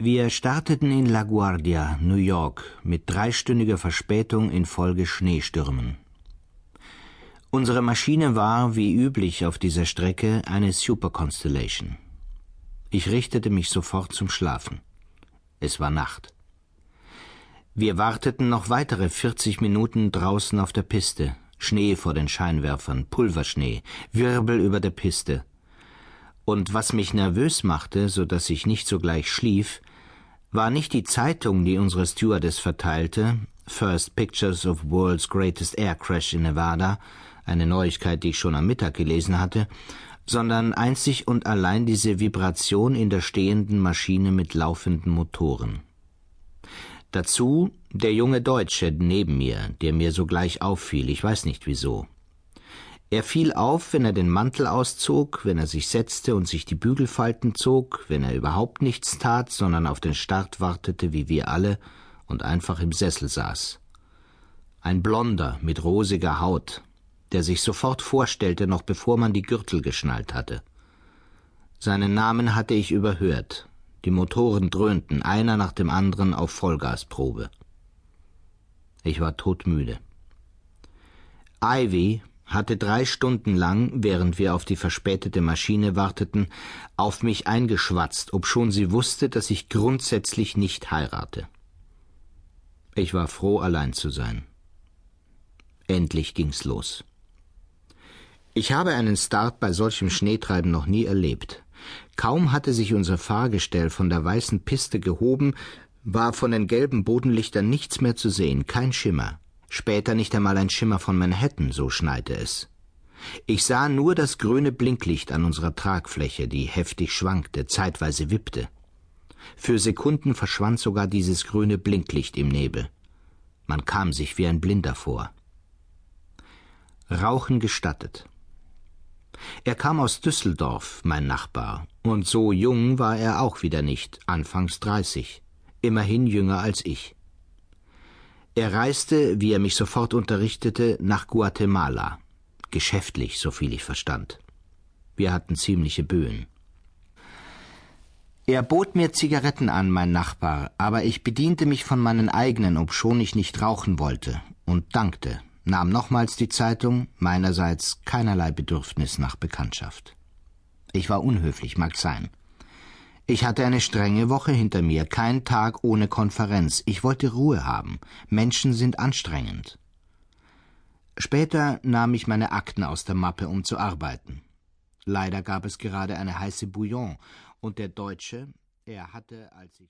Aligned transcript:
Wir 0.00 0.30
starteten 0.30 0.92
in 0.92 1.06
LaGuardia, 1.06 1.98
New 2.00 2.14
York, 2.14 2.62
mit 2.84 3.10
dreistündiger 3.10 3.78
Verspätung 3.78 4.48
infolge 4.48 5.06
Schneestürmen. 5.06 5.96
Unsere 7.50 7.82
Maschine 7.82 8.36
war, 8.36 8.76
wie 8.76 8.94
üblich 8.94 9.44
auf 9.44 9.58
dieser 9.58 9.86
Strecke, 9.86 10.42
eine 10.46 10.72
Super 10.72 11.10
Constellation. 11.10 11.96
Ich 12.90 13.08
richtete 13.08 13.50
mich 13.50 13.70
sofort 13.70 14.12
zum 14.12 14.28
Schlafen. 14.28 14.82
Es 15.58 15.80
war 15.80 15.90
Nacht. 15.90 16.32
Wir 17.74 17.98
warteten 17.98 18.48
noch 18.48 18.68
weitere 18.68 19.08
40 19.08 19.60
Minuten 19.60 20.12
draußen 20.12 20.60
auf 20.60 20.72
der 20.72 20.82
Piste. 20.82 21.34
Schnee 21.58 21.96
vor 21.96 22.14
den 22.14 22.28
Scheinwerfern, 22.28 23.06
Pulverschnee, 23.06 23.82
Wirbel 24.12 24.60
über 24.60 24.78
der 24.78 24.90
Piste. 24.90 25.44
Und 26.44 26.72
was 26.72 26.92
mich 26.92 27.14
nervös 27.14 27.64
machte, 27.64 28.08
so 28.08 28.24
dass 28.24 28.48
ich 28.48 28.64
nicht 28.64 28.86
sogleich 28.86 29.28
schlief, 29.28 29.82
war 30.50 30.70
nicht 30.70 30.92
die 30.92 31.02
Zeitung, 31.02 31.64
die 31.64 31.78
unsere 31.78 32.06
Stewardess 32.06 32.58
verteilte, 32.58 33.38
First 33.66 34.16
Pictures 34.16 34.66
of 34.66 34.90
World's 34.90 35.28
Greatest 35.28 35.78
Air 35.78 35.94
Crash 35.94 36.32
in 36.32 36.42
Nevada, 36.42 36.98
eine 37.44 37.66
Neuigkeit, 37.66 38.22
die 38.22 38.30
ich 38.30 38.38
schon 38.38 38.54
am 38.54 38.66
Mittag 38.66 38.94
gelesen 38.94 39.38
hatte, 39.38 39.68
sondern 40.26 40.74
einzig 40.74 41.26
und 41.26 41.46
allein 41.46 41.86
diese 41.86 42.20
Vibration 42.20 42.94
in 42.94 43.10
der 43.10 43.20
stehenden 43.20 43.78
Maschine 43.78 44.30
mit 44.30 44.54
laufenden 44.54 45.12
Motoren. 45.12 45.80
Dazu 47.10 47.70
der 47.90 48.12
junge 48.12 48.42
Deutsche 48.42 48.92
neben 48.92 49.38
mir, 49.38 49.70
der 49.80 49.94
mir 49.94 50.12
sogleich 50.12 50.60
auffiel, 50.60 51.08
ich 51.08 51.24
weiß 51.24 51.46
nicht 51.46 51.66
wieso. 51.66 52.06
Er 53.10 53.22
fiel 53.22 53.54
auf, 53.54 53.94
wenn 53.94 54.04
er 54.04 54.12
den 54.12 54.28
Mantel 54.28 54.66
auszog, 54.66 55.40
wenn 55.44 55.56
er 55.56 55.66
sich 55.66 55.88
setzte 55.88 56.36
und 56.36 56.46
sich 56.46 56.66
die 56.66 56.74
Bügelfalten 56.74 57.54
zog, 57.54 58.04
wenn 58.08 58.22
er 58.22 58.34
überhaupt 58.34 58.82
nichts 58.82 59.18
tat, 59.18 59.50
sondern 59.50 59.86
auf 59.86 60.00
den 60.00 60.14
Start 60.14 60.60
wartete, 60.60 61.12
wie 61.14 61.28
wir 61.28 61.48
alle, 61.48 61.78
und 62.26 62.42
einfach 62.42 62.80
im 62.80 62.92
Sessel 62.92 63.28
saß. 63.28 63.80
Ein 64.82 65.02
Blonder 65.02 65.58
mit 65.62 65.82
rosiger 65.82 66.40
Haut, 66.40 66.82
der 67.32 67.42
sich 67.42 67.62
sofort 67.62 68.02
vorstellte, 68.02 68.66
noch 68.66 68.82
bevor 68.82 69.16
man 69.16 69.32
die 69.32 69.42
Gürtel 69.42 69.80
geschnallt 69.80 70.34
hatte. 70.34 70.62
Seinen 71.78 72.12
Namen 72.12 72.54
hatte 72.54 72.74
ich 72.74 72.92
überhört. 72.92 73.68
Die 74.04 74.10
Motoren 74.10 74.68
dröhnten, 74.68 75.22
einer 75.22 75.56
nach 75.56 75.72
dem 75.72 75.88
anderen 75.88 76.34
auf 76.34 76.50
Vollgasprobe. 76.50 77.50
Ich 79.02 79.20
war 79.20 79.36
todmüde. 79.36 79.98
Ivy, 81.62 82.22
hatte 82.48 82.76
drei 82.76 83.04
Stunden 83.04 83.54
lang, 83.54 83.92
während 83.94 84.38
wir 84.38 84.54
auf 84.54 84.64
die 84.64 84.76
verspätete 84.76 85.40
Maschine 85.40 85.94
warteten, 85.94 86.48
auf 86.96 87.22
mich 87.22 87.46
eingeschwatzt, 87.46 88.32
obschon 88.32 88.72
sie 88.72 88.90
wusste, 88.90 89.28
dass 89.28 89.50
ich 89.50 89.68
grundsätzlich 89.68 90.56
nicht 90.56 90.90
heirate. 90.90 91.46
Ich 92.94 93.14
war 93.14 93.28
froh, 93.28 93.60
allein 93.60 93.92
zu 93.92 94.10
sein. 94.10 94.44
Endlich 95.86 96.34
ging's 96.34 96.64
los. 96.64 97.04
Ich 98.54 98.72
habe 98.72 98.94
einen 98.94 99.16
Start 99.16 99.60
bei 99.60 99.72
solchem 99.72 100.10
Schneetreiben 100.10 100.70
noch 100.70 100.86
nie 100.86 101.04
erlebt. 101.04 101.62
Kaum 102.16 102.50
hatte 102.50 102.72
sich 102.72 102.94
unser 102.94 103.18
Fahrgestell 103.18 103.90
von 103.90 104.10
der 104.10 104.24
weißen 104.24 104.60
Piste 104.60 104.98
gehoben, 104.98 105.54
war 106.02 106.32
von 106.32 106.50
den 106.50 106.66
gelben 106.66 107.04
Bodenlichtern 107.04 107.68
nichts 107.68 108.00
mehr 108.00 108.16
zu 108.16 108.30
sehen, 108.30 108.66
kein 108.66 108.92
Schimmer. 108.92 109.38
Später 109.68 110.14
nicht 110.14 110.34
einmal 110.34 110.56
ein 110.56 110.70
Schimmer 110.70 110.98
von 110.98 111.16
Manhattan, 111.16 111.72
so 111.72 111.90
schneite 111.90 112.34
es. 112.34 112.68
Ich 113.46 113.64
sah 113.64 113.88
nur 113.88 114.14
das 114.14 114.38
grüne 114.38 114.72
Blinklicht 114.72 115.32
an 115.32 115.44
unserer 115.44 115.74
Tragfläche, 115.74 116.48
die 116.48 116.64
heftig 116.64 117.12
schwankte, 117.12 117.66
zeitweise 117.66 118.30
wippte. 118.30 118.68
Für 119.56 119.78
Sekunden 119.78 120.34
verschwand 120.34 120.78
sogar 120.80 121.06
dieses 121.06 121.44
grüne 121.44 121.78
Blinklicht 121.78 122.36
im 122.36 122.48
Nebel. 122.48 122.88
Man 123.66 123.84
kam 123.84 124.12
sich 124.12 124.38
wie 124.38 124.46
ein 124.46 124.60
Blinder 124.60 124.94
vor. 124.94 125.30
Rauchen 127.10 127.60
gestattet. 127.60 128.26
Er 129.64 129.74
kam 129.74 130.00
aus 130.00 130.20
Düsseldorf, 130.20 131.00
mein 131.04 131.26
Nachbar, 131.26 131.86
und 132.02 132.26
so 132.26 132.52
jung 132.52 132.98
war 132.98 133.16
er 133.16 133.40
auch 133.40 133.62
wieder 133.62 133.82
nicht, 133.82 134.20
anfangs 134.26 134.80
dreißig, 134.80 135.42
immerhin 135.80 136.26
jünger 136.26 136.58
als 136.58 136.84
ich. 136.84 137.14
Er 138.58 138.72
reiste, 138.72 139.40
wie 139.40 139.52
er 139.52 139.60
mich 139.60 139.76
sofort 139.76 140.14
unterrichtete, 140.14 140.98
nach 141.00 141.28
Guatemala. 141.28 142.18
Geschäftlich, 142.72 143.38
soviel 143.38 143.72
ich 143.72 143.84
verstand. 143.84 144.40
Wir 145.14 145.32
hatten 145.32 145.54
ziemliche 145.54 146.02
Böen. 146.02 146.46
Er 148.46 148.64
bot 148.64 148.96
mir 148.96 149.12
Zigaretten 149.12 149.68
an, 149.68 149.92
mein 149.92 150.10
Nachbar, 150.10 150.72
aber 150.76 151.04
ich 151.04 151.22
bediente 151.22 151.66
mich 151.66 151.84
von 151.84 152.00
meinen 152.00 152.28
eigenen, 152.28 152.78
obschon 152.78 153.20
ich 153.20 153.36
nicht 153.36 153.62
rauchen 153.62 154.00
wollte, 154.00 154.42
und 154.64 154.96
dankte, 154.96 155.40
nahm 155.62 155.90
nochmals 155.90 156.34
die 156.34 156.48
Zeitung, 156.48 157.06
meinerseits 157.16 158.00
keinerlei 158.06 158.50
Bedürfnis 158.50 159.18
nach 159.18 159.36
Bekanntschaft. 159.36 160.16
Ich 160.92 161.08
war 161.08 161.22
unhöflich, 161.22 161.78
mag 161.78 161.96
sein. 161.96 162.28
Ich 163.30 163.44
hatte 163.44 163.66
eine 163.66 163.82
strenge 163.82 164.30
Woche 164.30 164.52
hinter 164.52 164.80
mir, 164.80 165.04
kein 165.04 165.44
Tag 165.44 165.84
ohne 165.84 166.08
Konferenz. 166.08 166.82
Ich 166.86 167.04
wollte 167.04 167.30
Ruhe 167.30 167.66
haben. 167.66 168.00
Menschen 168.30 168.72
sind 168.72 168.98
anstrengend. 168.98 169.78
Später 171.18 171.78
nahm 171.82 172.14
ich 172.14 172.26
meine 172.26 172.52
Akten 172.52 172.84
aus 172.84 173.04
der 173.04 173.14
Mappe, 173.14 173.46
um 173.50 173.64
zu 173.64 173.76
arbeiten. 173.76 174.40
Leider 175.04 175.42
gab 175.42 175.66
es 175.66 175.76
gerade 175.76 176.16
eine 176.16 176.38
heiße 176.38 176.68
Bouillon, 176.68 177.18
und 177.60 177.76
der 177.76 177.88
Deutsche, 177.88 178.48
er 178.86 179.12
hatte, 179.12 179.52
als 179.52 179.78
ich 179.78 179.86